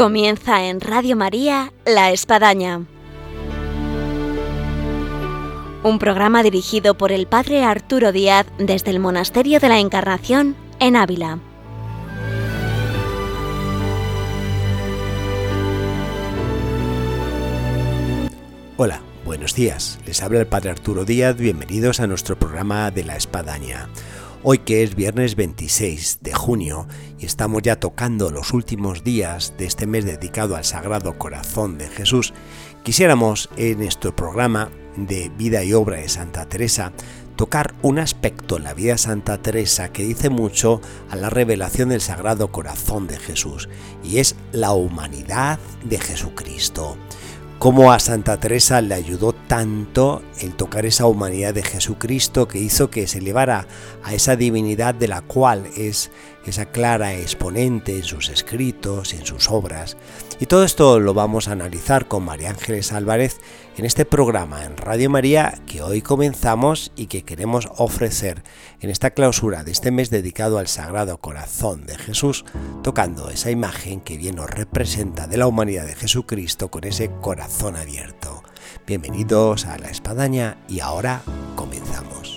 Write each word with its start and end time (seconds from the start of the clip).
Comienza 0.00 0.64
en 0.64 0.80
Radio 0.80 1.14
María 1.14 1.74
La 1.84 2.10
Espadaña. 2.10 2.86
Un 5.82 5.98
programa 5.98 6.42
dirigido 6.42 6.96
por 6.96 7.12
el 7.12 7.26
Padre 7.26 7.64
Arturo 7.64 8.10
Díaz 8.10 8.46
desde 8.56 8.92
el 8.92 8.98
Monasterio 8.98 9.60
de 9.60 9.68
la 9.68 9.78
Encarnación 9.78 10.56
en 10.78 10.96
Ávila. 10.96 11.38
Hola, 18.78 19.02
buenos 19.26 19.54
días. 19.54 19.98
Les 20.06 20.22
habla 20.22 20.40
el 20.40 20.46
Padre 20.46 20.70
Arturo 20.70 21.04
Díaz. 21.04 21.36
Bienvenidos 21.36 22.00
a 22.00 22.06
nuestro 22.06 22.38
programa 22.38 22.90
de 22.90 23.04
La 23.04 23.16
Espadaña. 23.16 23.90
Hoy 24.42 24.56
que 24.56 24.82
es 24.82 24.94
viernes 24.94 25.36
26 25.36 26.20
de 26.22 26.32
junio 26.32 26.88
y 27.18 27.26
estamos 27.26 27.60
ya 27.60 27.76
tocando 27.76 28.30
los 28.30 28.54
últimos 28.54 29.04
días 29.04 29.52
de 29.58 29.66
este 29.66 29.86
mes 29.86 30.06
dedicado 30.06 30.56
al 30.56 30.64
Sagrado 30.64 31.18
Corazón 31.18 31.76
de 31.76 31.88
Jesús, 31.88 32.32
quisiéramos 32.82 33.50
en 33.58 33.80
nuestro 33.80 34.16
programa 34.16 34.70
de 34.96 35.30
vida 35.36 35.62
y 35.62 35.74
obra 35.74 35.98
de 35.98 36.08
Santa 36.08 36.48
Teresa 36.48 36.94
tocar 37.36 37.74
un 37.82 37.98
aspecto 37.98 38.56
en 38.56 38.64
la 38.64 38.72
vida 38.72 38.92
de 38.92 38.98
Santa 38.98 39.36
Teresa 39.36 39.92
que 39.92 40.04
dice 40.04 40.30
mucho 40.30 40.80
a 41.10 41.16
la 41.16 41.28
revelación 41.28 41.90
del 41.90 42.00
Sagrado 42.00 42.50
Corazón 42.50 43.08
de 43.08 43.18
Jesús 43.18 43.68
y 44.02 44.20
es 44.20 44.36
la 44.52 44.72
humanidad 44.72 45.58
de 45.84 45.98
Jesucristo 45.98 46.96
cómo 47.60 47.92
a 47.92 47.98
Santa 47.98 48.40
Teresa 48.40 48.80
le 48.80 48.94
ayudó 48.94 49.34
tanto 49.34 50.22
el 50.40 50.54
tocar 50.54 50.86
esa 50.86 51.04
humanidad 51.04 51.52
de 51.52 51.62
Jesucristo 51.62 52.48
que 52.48 52.58
hizo 52.58 52.90
que 52.90 53.06
se 53.06 53.18
elevara 53.18 53.66
a 54.02 54.14
esa 54.14 54.34
divinidad 54.34 54.94
de 54.94 55.08
la 55.08 55.20
cual 55.20 55.66
es 55.76 56.10
esa 56.46 56.66
clara 56.66 57.14
exponente 57.14 57.96
en 57.96 58.04
sus 58.04 58.28
escritos, 58.28 59.14
en 59.14 59.26
sus 59.26 59.50
obras. 59.50 59.96
Y 60.38 60.46
todo 60.46 60.64
esto 60.64 61.00
lo 61.00 61.14
vamos 61.14 61.48
a 61.48 61.52
analizar 61.52 62.08
con 62.08 62.24
María 62.24 62.50
Ángeles 62.50 62.92
Álvarez 62.92 63.38
en 63.76 63.84
este 63.84 64.04
programa 64.04 64.64
en 64.64 64.76
Radio 64.76 65.10
María 65.10 65.54
que 65.66 65.82
hoy 65.82 66.02
comenzamos 66.02 66.92
y 66.96 67.06
que 67.06 67.22
queremos 67.22 67.68
ofrecer 67.76 68.42
en 68.80 68.90
esta 68.90 69.10
clausura 69.10 69.64
de 69.64 69.72
este 69.72 69.90
mes 69.90 70.10
dedicado 70.10 70.58
al 70.58 70.68
Sagrado 70.68 71.18
Corazón 71.18 71.86
de 71.86 71.96
Jesús, 71.96 72.44
tocando 72.82 73.30
esa 73.30 73.50
imagen 73.50 74.00
que 74.00 74.16
bien 74.16 74.36
nos 74.36 74.50
representa 74.50 75.26
de 75.26 75.36
la 75.36 75.46
humanidad 75.46 75.86
de 75.86 75.94
Jesucristo 75.94 76.70
con 76.70 76.84
ese 76.84 77.10
corazón 77.20 77.76
abierto. 77.76 78.42
Bienvenidos 78.86 79.66
a 79.66 79.78
la 79.78 79.88
espadaña 79.88 80.58
y 80.68 80.80
ahora 80.80 81.22
comenzamos. 81.56 82.29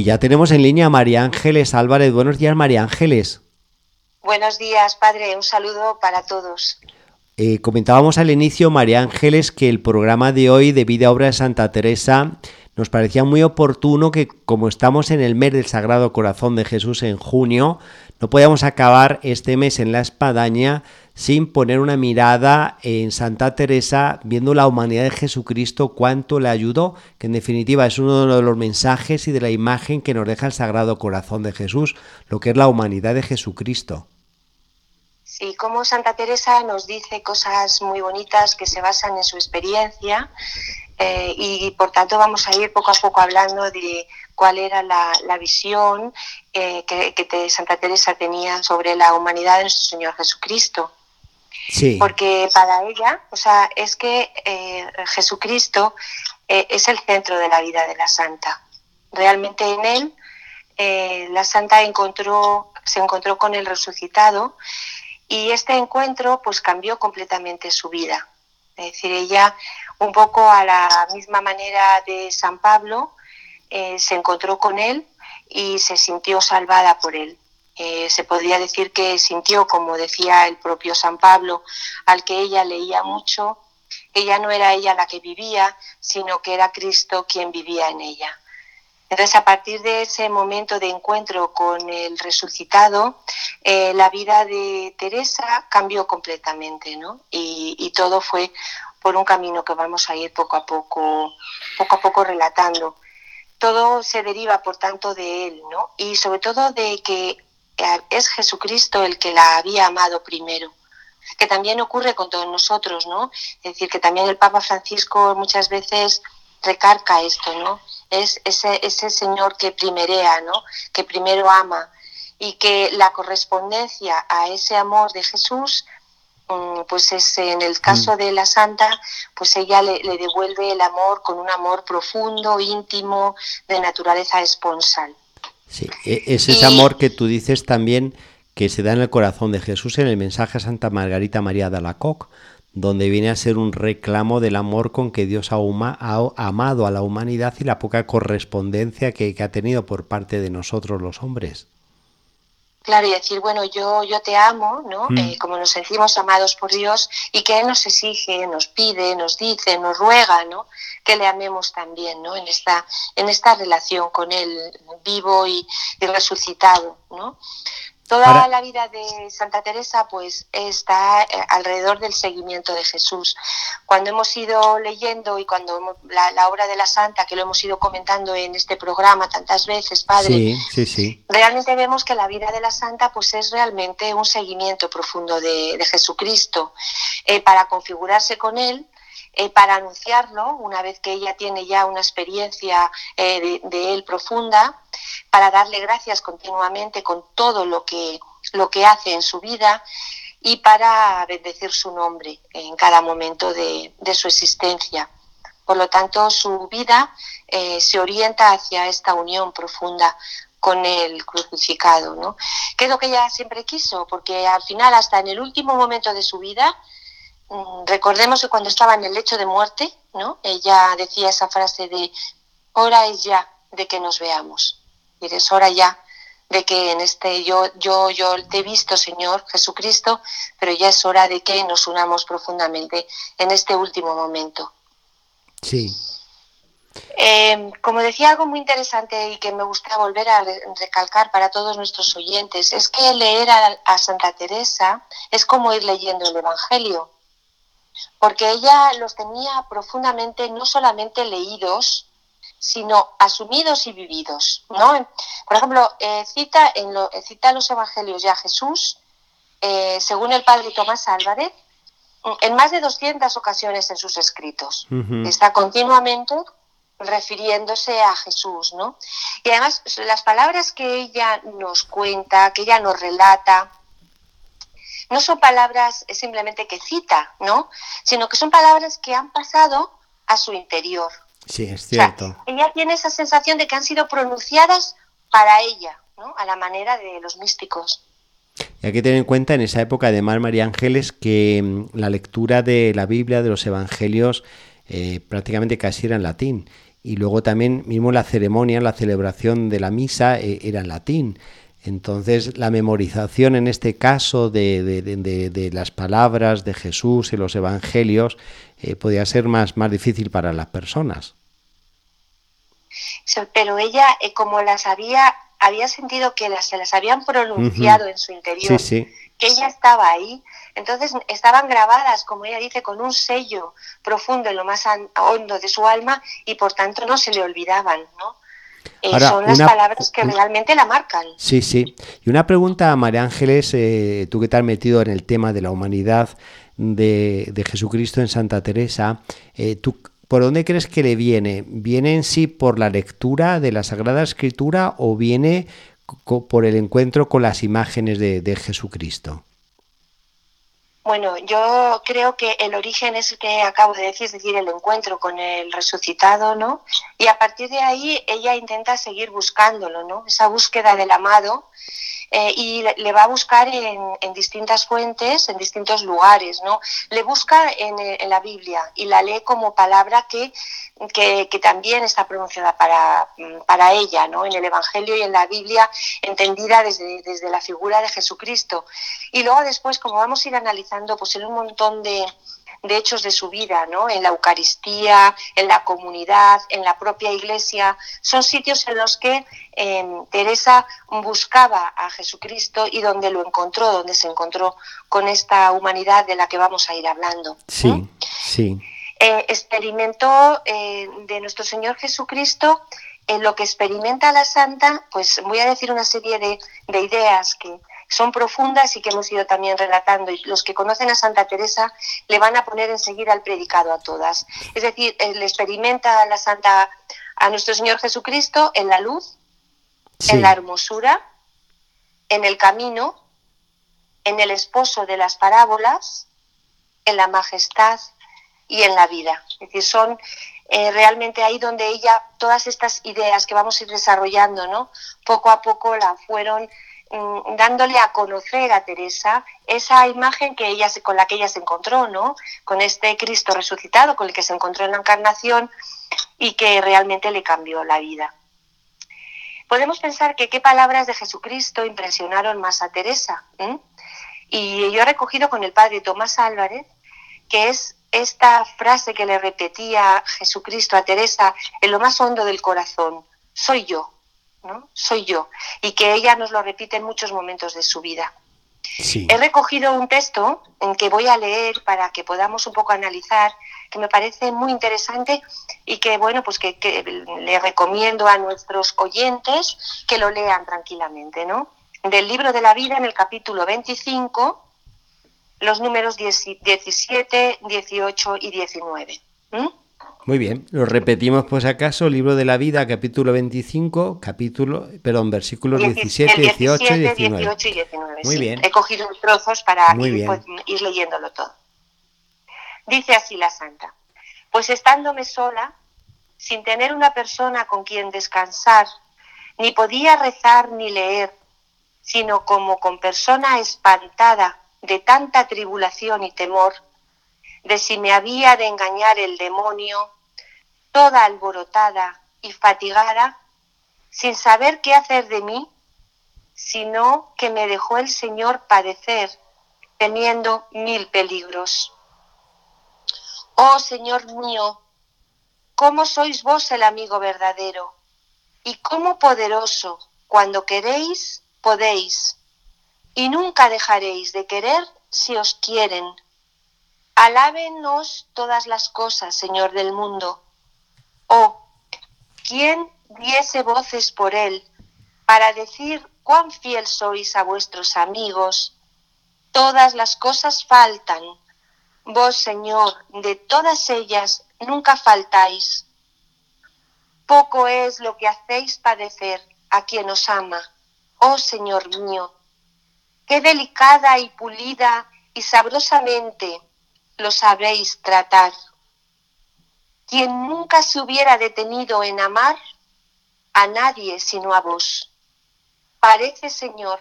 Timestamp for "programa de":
9.82-10.48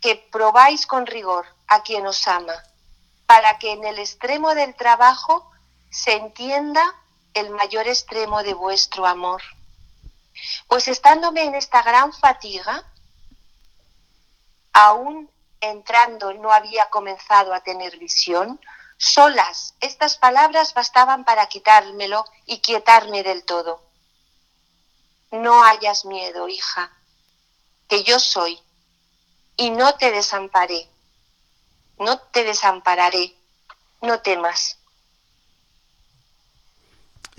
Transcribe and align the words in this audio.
que 0.00 0.16
probáis 0.16 0.86
con 0.86 1.06
rigor 1.06 1.46
a 1.66 1.82
quien 1.82 2.06
os 2.06 2.26
ama, 2.26 2.54
para 3.26 3.58
que 3.58 3.72
en 3.72 3.84
el 3.84 3.98
extremo 3.98 4.54
del 4.54 4.74
trabajo 4.74 5.50
se 5.90 6.14
entienda 6.14 6.82
el 7.34 7.50
mayor 7.50 7.86
extremo 7.86 8.42
de 8.42 8.54
vuestro 8.54 9.06
amor. 9.06 9.42
Pues 10.66 10.88
estándome 10.88 11.44
en 11.44 11.54
esta 11.54 11.82
gran 11.82 12.12
fatiga, 12.12 12.84
aún 14.72 15.30
entrando 15.60 16.32
no 16.34 16.52
había 16.52 16.88
comenzado 16.90 17.52
a 17.52 17.60
tener 17.60 17.98
visión, 17.98 18.60
Solas 18.98 19.74
estas 19.80 20.16
palabras 20.16 20.74
bastaban 20.74 21.24
para 21.24 21.46
quitármelo 21.46 22.24
y 22.46 22.58
quietarme 22.58 23.22
del 23.22 23.44
todo. 23.44 23.80
No 25.30 25.62
hayas 25.62 26.04
miedo, 26.04 26.48
hija, 26.48 26.90
que 27.88 28.02
yo 28.02 28.18
soy, 28.18 28.60
y 29.56 29.70
no 29.70 29.94
te 29.94 30.10
desamparé, 30.10 30.88
no 31.98 32.18
te 32.18 32.42
desampararé, 32.42 33.36
no 34.00 34.20
temas. 34.20 34.78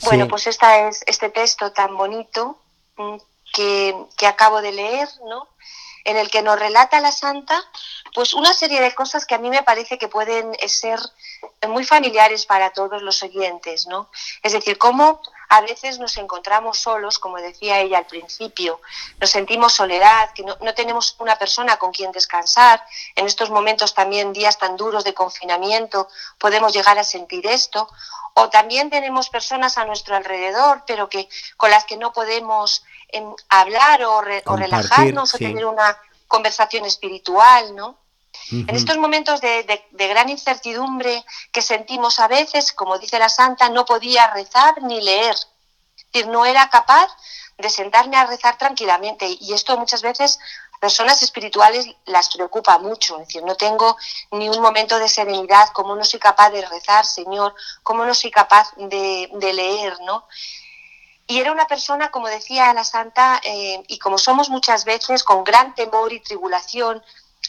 Bueno, 0.04 0.28
pues 0.30 0.48
esta 0.48 0.88
es 0.88 1.04
este 1.08 1.30
texto 1.30 1.74
tan 1.74 1.98
bonito 1.98 2.58
mm, 2.96 3.18
que, 3.54 4.06
que 4.18 4.28
acabo 4.28 4.62
de 4.62 4.72
leer, 4.72 5.10
¿no? 5.28 5.50
En 6.10 6.18
el 6.18 6.30
que 6.30 6.42
nos 6.42 6.60
relata 6.60 7.00
la 7.00 7.12
santa 7.12 7.63
pues 8.13 8.34
una 8.34 8.54
serie 8.54 8.82
de 8.82 8.94
cosas 8.94 9.25
que 9.25 9.36
a 9.36 9.38
mí 9.38 9.50
me 9.50 9.63
parece 9.63 9.98
que 9.98 10.08
pueden 10.08 10.56
ser 10.68 11.00
muy 11.68 11.86
familiares 11.86 12.46
para 12.46 12.72
todos 12.72 13.01
los 13.01 13.22
oyentes, 13.24 13.88
¿no? 13.88 14.10
Es 14.42 14.54
decir, 14.54 14.78
cómo 14.78 15.22
a 15.50 15.62
veces 15.62 16.00
nos 16.00 16.18
encontramos 16.18 16.80
solos, 16.80 17.18
como 17.18 17.38
decía 17.38 17.80
ella 17.80 17.98
al 17.98 18.06
principio, 18.06 18.82
nos 19.20 19.30
sentimos 19.30 19.74
soledad, 19.74 20.32
que 20.34 20.44
no, 20.44 20.56
no, 20.62 20.74
tenemos 20.74 21.16
una 21.20 21.38
persona 21.38 21.78
con 21.78 21.92
quien 21.92 22.12
descansar. 22.12 22.84
En 23.16 23.25
estos 23.25 23.50
momentos 23.50 23.94
también, 23.94 24.32
días 24.32 24.58
tan 24.58 24.78
duros 24.78 25.04
de 25.04 25.13
confinamiento, 25.13 26.08
podemos 26.38 26.74
llegar 26.74 27.00
a 27.00 27.04
sentir 27.04 27.48
esto. 27.48 27.89
O 28.36 28.50
también 28.50 28.89
tenemos 28.89 29.30
personas 29.30 29.78
a 29.78 29.86
nuestro 29.86 30.16
alrededor, 30.16 30.84
pero 30.86 31.10
que 31.10 31.28
con 31.58 31.72
las 31.72 31.86
que 31.86 31.98
no 31.98 32.13
podemos 32.13 32.84
em, 33.12 33.34
hablar 33.50 34.04
o, 34.04 34.22
relajarnos 34.22 35.34
o 35.34 35.38
tener 35.38 35.66
una 35.66 35.98
conversación 36.28 36.86
espiritual, 36.86 37.75
¿no? 37.75 37.98
En 38.51 38.75
estos 38.75 38.98
momentos 38.98 39.42
de, 39.42 39.86
gran 39.92 40.30
incertidumbre 40.30 41.24
que 41.51 41.62
sentimos 41.62 42.20
a 42.20 42.28
veces, 42.28 42.72
como 42.74 42.98
dice 42.98 43.20
la 43.20 43.30
santa, 43.30 43.70
no 43.70 43.86
podía 43.86 44.28
rezar 44.32 44.82
ni 44.82 45.01
leer. 45.01 45.36
Es 45.36 46.06
decir, 46.12 46.28
no 46.28 46.46
era 46.46 46.70
capaz 46.70 47.10
de 47.58 47.70
sentarme 47.70 48.18
a 48.18 48.25
rezar 48.25 48.58
tranquilamente. 48.58 49.38
Y 49.39 49.54
esto 49.54 49.78
muchas 49.78 50.01
veces 50.01 50.39
a 50.74 50.80
personas 50.80 51.22
espirituales 51.22 51.86
las 52.06 52.30
preocupa 52.30 52.80
mucho. 52.80 53.20
Es 53.20 53.28
decir, 53.28 53.44
no 53.44 53.56
tengo 53.56 53.98
ni 54.32 54.50
un 54.50 54.62
momento 54.62 54.98
de 54.98 55.10
serenidad, 55.10 55.70
cómo 55.74 55.96
no 55.96 56.04
soy 56.04 56.20
capaz 56.20 56.50
de 56.50 56.66
rezar, 56.66 57.06
Señor, 57.06 57.54
cómo 57.84 58.06
no 58.06 58.16
soy 58.16 58.32
capaz 58.32 58.72
de, 58.78 59.30
leer, 59.54 59.96
¿no? 60.06 60.25
Y 61.29 61.39
era 61.39 61.51
una 61.51 61.67
persona, 61.67 62.09
como 62.09 62.27
decía 62.27 62.74
la 62.74 62.83
santa, 62.83 63.39
eh, 63.43 63.83
y 63.88 64.00
como 64.00 64.17
somos 64.17 64.50
muchas 64.50 64.83
veces, 64.83 65.24
con 65.24 65.43
gran 65.43 65.75
temor 65.75 66.12
y 66.12 66.21
tribulación, 66.21 67.03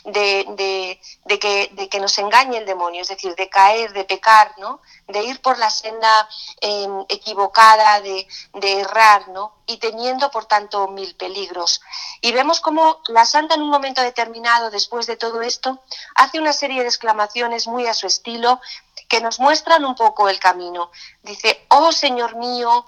de, 0.04 0.98
de, 1.24 1.38
que, 1.38 1.70
de, 1.72 1.88
que, 1.88 1.98
nos 1.98 2.16
engañe 2.18 2.58
el 2.58 2.66
demonio, 2.66 3.00
es 3.00 3.08
decir, 3.08 3.34
de 3.34 3.48
caer, 3.48 3.92
de 3.94 4.04
pecar, 4.04 4.52
¿no? 4.58 4.80
de 5.08 5.22
ir 5.24 5.40
por 5.40 5.58
la 5.58 5.70
senda 5.70 6.28
em, 6.60 7.04
equivocada, 7.08 8.00
de, 8.00 8.26
errar, 8.62 9.28
¿no? 9.28 9.54
y 9.66 9.78
teniendo, 9.78 10.30
por 10.30 10.44
tanto, 10.44 10.88
mil 10.88 11.14
peligros. 11.16 11.80
Y 12.20 12.32
vemos 12.32 12.60
cómo 12.60 13.00
la 13.08 13.24
santa 13.24 13.54
en 13.54 13.62
un 13.62 13.70
momento 13.70 14.02
determinado, 14.02 14.70
después 14.70 15.06
de 15.06 15.16
todo 15.16 15.40
esto, 15.40 15.80
hace 16.14 16.38
una 16.38 16.52
serie 16.52 16.82
de 16.82 16.88
exclamaciones 16.88 17.66
muy 17.66 17.86
a 17.86 17.94
su 17.94 18.06
estilo 18.06 18.60
que 19.08 19.20
nos 19.20 19.40
muestran 19.40 19.84
un 19.86 19.94
poco 19.94 20.28
el 20.28 20.38
camino. 20.38 20.90
Dice, 21.22 21.66
oh 21.68 21.92
Señor 21.92 22.36
mío, 22.36 22.86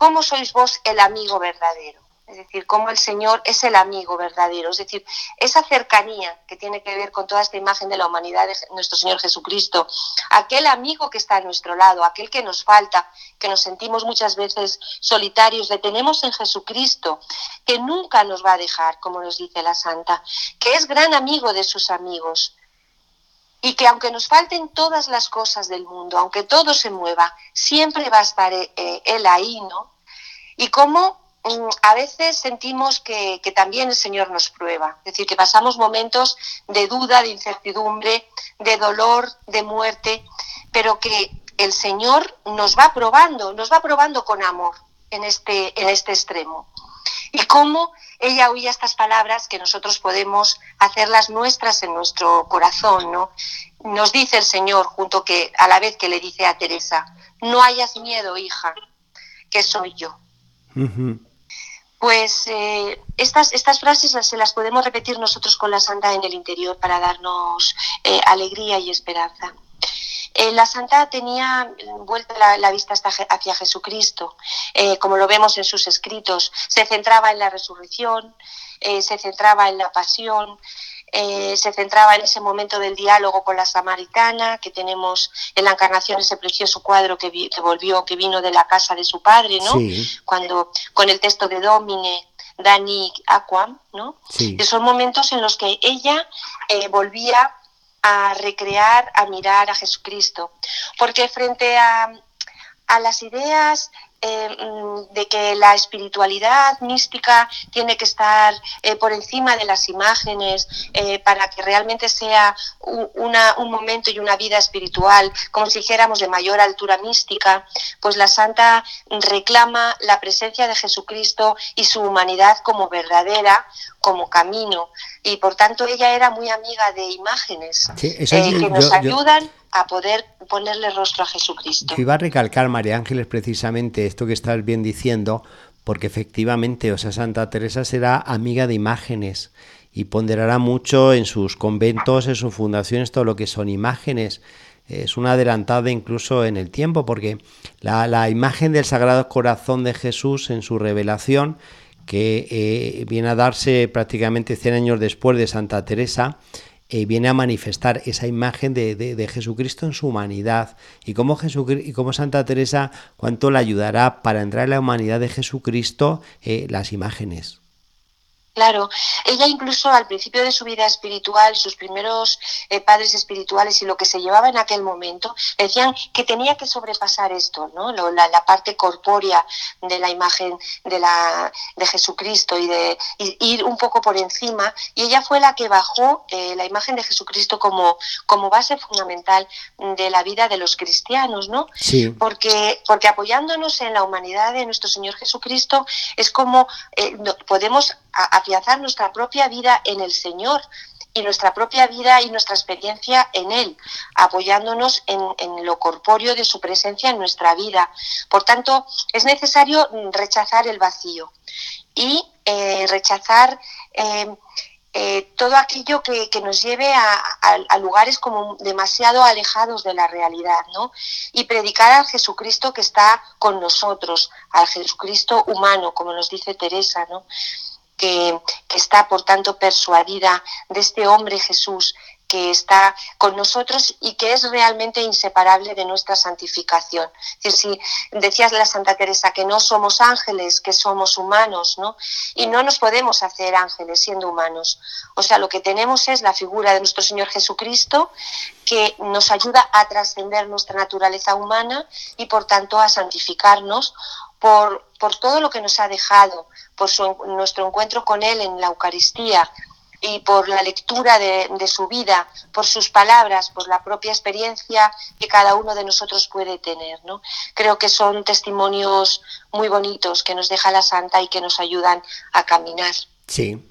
¿cómo 0.00 0.22
sois 0.22 0.54
vos 0.54 0.80
el 0.84 0.98
amigo 0.98 1.38
verdadero? 1.38 2.00
es 2.30 2.36
decir, 2.36 2.64
cómo 2.64 2.90
el 2.90 2.96
Señor 2.96 3.42
es 3.44 3.64
el 3.64 3.74
amigo 3.74 4.16
verdadero, 4.16 4.70
es 4.70 4.76
decir, 4.76 5.04
esa 5.36 5.64
cercanía 5.64 6.40
que 6.46 6.56
tiene 6.56 6.80
que 6.80 6.94
ver 6.94 7.10
con 7.10 7.26
toda 7.26 7.42
esta 7.42 7.56
imagen 7.56 7.88
de 7.88 7.96
la 7.96 8.06
humanidad 8.06 8.46
de 8.46 8.54
nuestro 8.70 8.96
Señor 8.96 9.18
Jesucristo, 9.18 9.88
aquel 10.30 10.66
amigo 10.66 11.10
que 11.10 11.18
está 11.18 11.36
a 11.36 11.40
nuestro 11.40 11.74
lado, 11.74 12.04
aquel 12.04 12.30
que 12.30 12.44
nos 12.44 12.62
falta, 12.62 13.10
que 13.36 13.48
nos 13.48 13.60
sentimos 13.60 14.04
muchas 14.04 14.36
veces 14.36 14.78
solitarios, 15.00 15.70
le 15.70 15.78
tenemos 15.78 16.22
en 16.22 16.32
Jesucristo, 16.32 17.18
que 17.64 17.80
nunca 17.80 18.22
nos 18.22 18.44
va 18.44 18.52
a 18.52 18.58
dejar, 18.58 19.00
como 19.00 19.20
nos 19.20 19.38
dice 19.38 19.60
la 19.62 19.74
Santa, 19.74 20.22
que 20.60 20.74
es 20.74 20.86
gran 20.86 21.12
amigo 21.14 21.52
de 21.52 21.64
sus 21.64 21.90
amigos, 21.90 22.56
y 23.60 23.74
que 23.74 23.86
aunque 23.86 24.10
nos 24.10 24.26
falten 24.26 24.68
todas 24.68 25.08
las 25.08 25.28
cosas 25.28 25.68
del 25.68 25.84
mundo, 25.84 26.18
aunque 26.18 26.42
todo 26.42 26.74
se 26.74 26.90
mueva, 26.90 27.34
siempre 27.52 28.08
va 28.10 28.18
a 28.18 28.22
estar 28.22 28.52
eh, 28.52 29.02
Él 29.04 29.26
ahí, 29.26 29.60
¿no? 29.60 29.92
Y 30.56 30.68
cómo 30.68 31.20
Mm, 31.42 31.68
a 31.82 31.94
veces 31.94 32.36
sentimos 32.36 33.00
que, 33.00 33.40
también 33.56 33.88
el 33.88 33.96
Señor 33.96 34.30
nos 34.30 34.50
prueba, 34.50 34.98
es 34.98 35.12
decir, 35.12 35.26
que 35.26 35.36
pasamos 35.36 35.78
momentos 35.78 36.36
de 36.68 36.86
duda, 36.86 37.22
de 37.22 37.28
incertidumbre, 37.28 38.28
de 38.58 38.76
dolor, 38.76 39.28
de 39.46 39.62
muerte, 39.62 40.22
pero 40.70 41.00
que 41.00 41.30
el 41.56 41.72
Señor 41.72 42.38
nos 42.44 42.76
va 42.76 42.92
probando, 42.92 43.54
nos 43.54 43.72
va 43.72 43.80
probando 43.80 44.24
con 44.24 44.42
amor 44.42 44.74
en 45.10 45.24
este, 45.24 45.80
en 45.80 45.88
este 45.88 46.12
extremo. 46.12 46.68
Y 47.32 47.44
cómo 47.46 47.92
ella 48.18 48.50
oía 48.50 48.70
estas 48.70 48.94
palabras 48.94 49.48
que 49.48 49.58
nosotros 49.58 49.98
podemos 49.98 50.60
hacerlas 50.78 51.30
nuestras 51.30 51.82
en 51.82 51.94
nuestro 51.94 52.46
corazón, 52.48 53.12
¿no? 53.12 53.30
Nos 53.84 54.12
dice 54.12 54.38
el 54.38 54.44
Señor, 54.44 54.86
junto 54.86 55.24
que 55.24 55.52
a 55.56 55.68
la 55.68 55.80
vez 55.80 55.96
que 55.96 56.08
le 56.08 56.20
dice 56.20 56.44
a 56.44 56.58
Teresa, 56.58 57.06
no 57.40 57.62
hayas 57.62 57.96
miedo, 57.96 58.36
hija, 58.36 58.74
que 59.48 59.62
soy 59.62 59.94
yo. 59.94 60.18
Pues 61.98 62.46
eh, 62.46 63.00
estas, 63.16 63.52
estas 63.52 63.80
frases 63.80 64.16
se 64.26 64.36
las 64.36 64.52
podemos 64.52 64.84
repetir 64.84 65.18
nosotros 65.18 65.56
con 65.56 65.70
la 65.70 65.80
santa 65.80 66.14
en 66.14 66.24
el 66.24 66.34
interior 66.34 66.78
para 66.78 66.98
darnos 66.98 67.76
eh, 68.04 68.20
alegría 68.26 68.78
y 68.78 68.90
esperanza. 68.90 69.52
Eh, 70.34 70.52
la 70.52 70.66
santa 70.66 71.10
tenía 71.10 71.72
vuelta 72.00 72.56
la, 72.58 72.70
vista 72.70 72.94
hacia 72.94 73.54
Jesucristo, 73.54 74.36
como 75.00 75.16
lo 75.16 75.26
vemos 75.26 75.58
en 75.58 75.64
sus 75.64 75.86
escritos. 75.86 76.52
Se 76.68 76.86
centraba 76.86 77.32
en 77.32 77.38
la 77.38 77.50
resurrección, 77.50 78.34
se 78.80 79.18
centraba 79.18 79.68
en 79.68 79.78
la 79.78 79.90
pasión, 79.92 80.58
eh, 81.12 81.56
se 81.56 81.72
centraba 81.72 82.14
en 82.14 82.22
ese 82.22 82.40
momento 82.40 82.78
del 82.78 82.94
diálogo 82.94 83.42
con 83.42 83.56
la 83.56 83.66
samaritana, 83.66 84.58
que 84.58 84.70
tenemos 84.70 85.30
en 85.56 85.64
la 85.64 85.72
encarnación 85.72 86.20
ese 86.20 86.36
precioso 86.36 86.82
cuadro 86.82 87.18
que, 87.18 87.50
volvió, 87.60 88.04
que 88.04 88.14
vino 88.14 88.40
de 88.40 88.52
la 88.52 88.68
casa 88.68 88.94
de 88.94 89.02
su 89.02 89.20
padre, 89.20 89.58
¿no? 89.60 89.74
Cuando 90.24 90.70
con 90.92 91.08
el 91.08 91.18
texto 91.18 91.48
de 91.48 91.60
Domine, 91.60 92.28
Dani 92.58 93.12
Aquam, 93.26 93.78
¿no? 93.92 94.16
Sí. 94.28 94.56
Esos 94.58 94.80
momentos 94.80 95.32
en 95.32 95.40
los 95.40 95.56
que 95.56 95.80
ella 95.82 96.28
eh, 96.68 96.86
volvía 96.88 97.56
a 98.02 98.34
recrear, 98.34 99.10
a 99.14 99.26
mirar 99.26 99.70
a 99.70 99.74
Jesucristo. 99.74 100.52
Porque 100.98 101.28
frente 101.28 101.78
a, 101.78 102.12
a 102.86 103.00
las 103.00 103.22
ideas 103.22 103.90
eh, 104.22 104.48
de 105.12 105.28
que 105.28 105.54
la 105.54 105.74
espiritualidad 105.74 106.78
mística 106.80 107.48
tiene 107.72 107.96
que 107.96 108.04
estar 108.04 108.52
eh, 108.82 108.96
por 108.96 109.14
encima 109.14 109.56
de 109.56 109.64
las 109.64 109.88
imágenes 109.88 110.68
eh, 110.92 111.20
para 111.20 111.48
que 111.48 111.62
realmente 111.62 112.10
sea 112.10 112.54
un 112.80 113.70
momento 113.70 114.10
y 114.10 114.18
una 114.18 114.36
vida 114.36 114.58
espiritual, 114.58 115.32
como 115.50 115.70
si 115.70 115.78
dijéramos 115.78 116.18
de 116.18 116.28
mayor 116.28 116.60
altura 116.60 116.98
mística, 116.98 117.66
pues 118.00 118.18
la 118.18 118.28
santa 118.28 118.84
reclama 119.08 119.96
la 120.00 120.20
presencia 120.20 120.68
de 120.68 120.74
Jesucristo 120.74 121.56
y 121.74 121.84
su 121.84 122.02
humanidad 122.02 122.58
como 122.62 122.90
verdadera, 122.90 123.66
como 124.00 124.28
camino. 124.28 124.90
Y 125.22 125.38
por 125.38 125.54
tanto 125.54 125.86
ella 125.86 126.14
era 126.14 126.28
muy 126.28 126.50
amiga 126.50 126.92
de 126.92 127.04
imágenes 127.04 127.90
que 127.96 128.68
nos 128.70 128.92
ayudan 128.92 129.50
a 129.72 129.86
poder 129.86 130.24
ponerle 130.48 130.90
rostro 130.90 131.24
a 131.24 131.26
Jesucristo. 131.26 131.94
Yo 131.96 132.02
iba 132.02 132.14
a 132.14 132.18
recalcar, 132.18 132.68
María 132.68 132.96
Ángeles, 132.96 133.26
precisamente 133.26 134.06
esto 134.06 134.26
que 134.26 134.32
estás 134.32 134.64
bien 134.64 134.82
diciendo, 134.82 135.42
porque 135.84 136.06
efectivamente, 136.06 136.92
o 136.92 136.98
sea, 136.98 137.12
Santa 137.12 137.50
Teresa 137.50 137.84
será 137.84 138.16
amiga 138.18 138.66
de 138.66 138.74
imágenes 138.74 139.52
y 139.92 140.04
ponderará 140.04 140.58
mucho 140.58 141.12
en 141.12 141.24
sus 141.24 141.56
conventos, 141.56 142.26
en 142.26 142.36
sus 142.36 142.54
fundaciones, 142.54 143.12
todo 143.12 143.24
lo 143.24 143.36
que 143.36 143.46
son 143.46 143.68
imágenes. 143.68 144.40
Es 144.88 145.16
una 145.16 145.32
adelantada 145.32 145.90
incluso 145.90 146.44
en 146.44 146.56
el 146.56 146.70
tiempo, 146.70 147.06
porque 147.06 147.38
la, 147.80 148.28
imagen 148.28 148.72
del 148.72 148.84
Sagrado 148.84 149.28
Corazón 149.28 149.84
de 149.84 149.94
Jesús 149.94 150.50
en 150.50 150.62
su 150.62 150.78
revelación, 150.78 151.58
que 152.06 152.48
eh, 152.50 153.04
viene 153.08 153.28
a 153.28 153.36
darse 153.36 153.86
prácticamente 153.86 154.56
100 154.56 154.74
años 154.74 155.00
después 155.00 155.38
de 155.38 155.46
Santa 155.46 155.84
Teresa, 155.84 156.38
eh, 156.90 157.06
viene 157.06 157.28
a 157.28 157.34
manifestar 157.34 158.02
esa 158.04 158.26
imagen 158.26 158.74
de, 158.74 159.28
Jesucristo 159.32 159.86
en 159.86 159.92
su 159.92 160.08
humanidad 160.08 160.76
y 161.04 161.14
cómo, 161.14 161.38
y 161.84 161.92
cómo 161.92 162.12
Santa 162.12 162.44
Teresa 162.44 162.90
cuánto 163.16 163.50
le 163.50 163.58
ayudará 163.60 164.22
para 164.22 164.42
entrar 164.42 164.64
en 164.64 164.70
la 164.70 164.80
humanidad 164.80 165.20
de 165.20 165.28
Jesucristo 165.28 166.20
eh, 166.42 166.66
las 166.68 166.92
imágenes. 166.92 167.59
Claro, 168.60 168.90
ella 169.24 169.46
incluso 169.46 169.88
al 169.88 170.06
principio 170.06 170.44
de 170.44 170.52
su 170.52 170.66
vida 170.66 170.84
espiritual, 170.84 171.56
sus 171.56 171.76
primeros 171.76 172.38
eh, 172.68 172.82
padres 172.82 173.14
espirituales 173.14 173.80
y 173.80 173.86
lo 173.86 173.96
que 173.96 174.04
se 174.04 174.20
llevaba 174.20 174.50
en 174.50 174.58
aquel 174.58 174.82
momento, 174.82 175.34
decían 175.56 175.94
que 176.12 176.24
tenía 176.24 176.58
que 176.58 176.66
sobrepasar 176.66 177.32
esto, 177.32 177.70
¿no? 177.74 177.90
la, 177.90 178.44
parte 178.44 178.76
corpórea 178.76 179.46
de 179.80 179.98
la 179.98 180.10
imagen 180.10 180.58
de, 180.84 180.98
la, 180.98 181.50
de 181.74 181.86
Jesucristo 181.86 182.58
y 182.58 182.66
de 182.66 182.98
ir 183.38 183.64
un 183.64 183.78
poco 183.78 184.02
por 184.02 184.18
encima. 184.18 184.74
Y 184.94 185.04
ella 185.04 185.22
fue 185.22 185.40
la 185.40 185.54
que 185.54 185.66
bajó 185.68 186.26
eh, 186.28 186.54
la 186.54 186.66
imagen 186.66 186.96
de 186.96 187.02
Jesucristo 187.02 187.58
como, 187.58 187.96
como 188.26 188.50
base 188.50 188.76
fundamental 188.76 189.48
de 189.96 190.10
la 190.10 190.22
vida 190.22 190.48
de 190.48 190.58
los 190.58 190.76
cristianos, 190.76 191.48
¿no? 191.48 191.66
Sí. 191.74 192.10
Porque, 192.10 192.82
porque 192.86 193.08
apoyándonos 193.08 193.80
en 193.80 193.94
la 193.94 194.02
humanidad 194.02 194.52
de 194.52 194.66
nuestro 194.66 194.90
Señor 194.90 195.14
Jesucristo 195.14 195.86
es 196.16 196.30
como 196.30 196.68
eh, 196.96 197.16
podemos 197.46 197.96
afianzar 198.12 198.80
nuestra 198.80 199.12
propia 199.12 199.48
vida 199.48 199.80
en 199.84 200.00
el 200.00 200.12
Señor 200.12 200.62
y 201.12 201.22
nuestra 201.22 201.52
propia 201.52 201.86
vida 201.86 202.22
y 202.22 202.30
nuestra 202.30 202.54
experiencia 202.54 203.28
en 203.32 203.50
Él, 203.50 203.76
apoyándonos 204.14 205.02
en, 205.06 205.20
lo 205.64 205.78
corpóreo 205.78 206.34
de 206.34 206.44
su 206.44 206.60
presencia 206.60 207.10
en 207.10 207.18
nuestra 207.18 207.54
vida. 207.54 207.90
Por 208.28 208.44
tanto, 208.44 208.86
es 209.12 209.24
necesario 209.24 209.88
rechazar 210.12 210.66
el 210.68 210.78
vacío 210.78 211.32
y 211.94 212.24
eh, 212.44 212.86
rechazar 212.88 213.58
eh, 213.92 214.34
eh, 214.92 215.32
todo 215.36 215.56
aquello 215.56 216.02
que, 216.02 216.28
nos 216.42 216.62
lleve 216.62 216.92
a, 216.92 217.78
lugares 217.78 218.18
como 218.18 218.56
demasiado 218.56 219.22
alejados 219.22 219.84
de 219.84 219.94
la 219.94 220.08
realidad, 220.08 220.66
¿no? 220.74 220.90
Y 221.32 221.44
predicar 221.44 221.92
al 221.92 222.06
Jesucristo 222.06 222.72
que 222.72 222.80
está 222.80 223.22
con 223.38 223.60
nosotros, 223.60 224.30
al 224.50 224.66
Jesucristo 224.66 225.44
humano, 225.46 225.94
como 225.94 226.12
nos 226.12 226.28
dice 226.28 226.54
Teresa, 226.54 227.06
¿no? 227.08 227.24
Que, 228.00 228.40
está, 228.74 229.06
por 229.08 229.22
tanto, 229.22 229.58
persuadida 229.58 230.42
de 230.70 230.80
este 230.80 231.06
hombre 231.06 231.38
Jesús 231.38 231.94
que 232.26 232.50
está 232.52 232.94
con 233.18 233.34
nosotros 233.36 233.96
y 234.00 234.14
que 234.14 234.32
es 234.32 234.48
realmente 234.48 235.02
inseparable 235.02 235.74
de 235.74 235.84
nuestra 235.84 236.14
santificación. 236.14 237.10
Es 237.42 237.54
decir, 237.54 237.78
si 238.12 238.18
decías 238.18 238.52
la 238.52 238.64
Santa 238.64 238.94
Teresa 238.94 239.32
que 239.32 239.44
no 239.44 239.58
somos 239.58 240.00
ángeles, 240.00 240.60
que 240.60 240.72
somos 240.72 241.18
humanos, 241.18 241.76
¿no? 241.76 241.96
Y 242.36 242.46
no 242.46 242.62
nos 242.62 242.78
podemos 242.78 243.24
hacer 243.24 243.56
ángeles 243.56 243.98
siendo 243.98 244.28
humanos. 244.28 244.78
O 245.16 245.24
sea, 245.24 245.38
lo 245.38 245.48
que 245.48 245.58
tenemos 245.58 246.06
es 246.06 246.22
la 246.22 246.32
figura 246.32 246.72
de 246.72 246.78
nuestro 246.78 247.02
Señor 247.02 247.26
Jesucristo 247.26 248.12
que 248.64 248.94
nos 249.00 249.32
ayuda 249.32 249.68
a 249.72 249.88
trascender 249.88 250.48
nuestra 250.48 250.76
naturaleza 250.76 251.34
humana 251.34 251.84
y 252.16 252.26
por 252.26 252.44
tanto 252.44 252.78
a 252.78 252.88
santificarnos 252.88 253.92
por, 254.40 254.84
por 254.98 255.14
todo 255.16 255.40
lo 255.40 255.50
que 255.50 255.60
nos 255.60 255.78
ha 255.78 255.88
dejado, 255.88 256.48
por 256.76 256.90
nuestro 257.28 257.68
encuentro 257.68 258.04
con 258.04 258.22
Él 258.22 258.40
en 258.40 258.60
la 258.60 258.68
Eucaristía 258.68 259.48
y 260.00 260.20
por 260.20 260.48
la 260.48 260.62
lectura 260.62 261.18
de, 261.18 261.68
su 261.68 261.86
vida, 261.86 262.26
por 262.52 262.66
sus 262.66 262.88
palabras, 262.88 263.50
por 263.50 263.68
la 263.68 263.84
propia 263.84 264.10
experiencia 264.10 264.90
que 265.18 265.28
cada 265.28 265.54
uno 265.54 265.74
de 265.74 265.84
nosotros 265.84 266.26
puede 266.28 266.58
tener. 266.58 266.98
¿no? 267.04 267.20
Creo 267.54 267.78
que 267.78 267.88
son 267.88 268.24
testimonios 268.24 269.20
muy 269.52 269.68
bonitos 269.68 270.24
que 270.24 270.34
nos 270.34 270.48
deja 270.48 270.72
la 270.72 270.82
Santa 270.82 271.20
y 271.20 271.28
que 271.28 271.40
nos 271.40 271.60
ayudan 271.60 272.02
a 272.32 272.44
caminar. 272.44 272.94
Sí. 273.26 273.62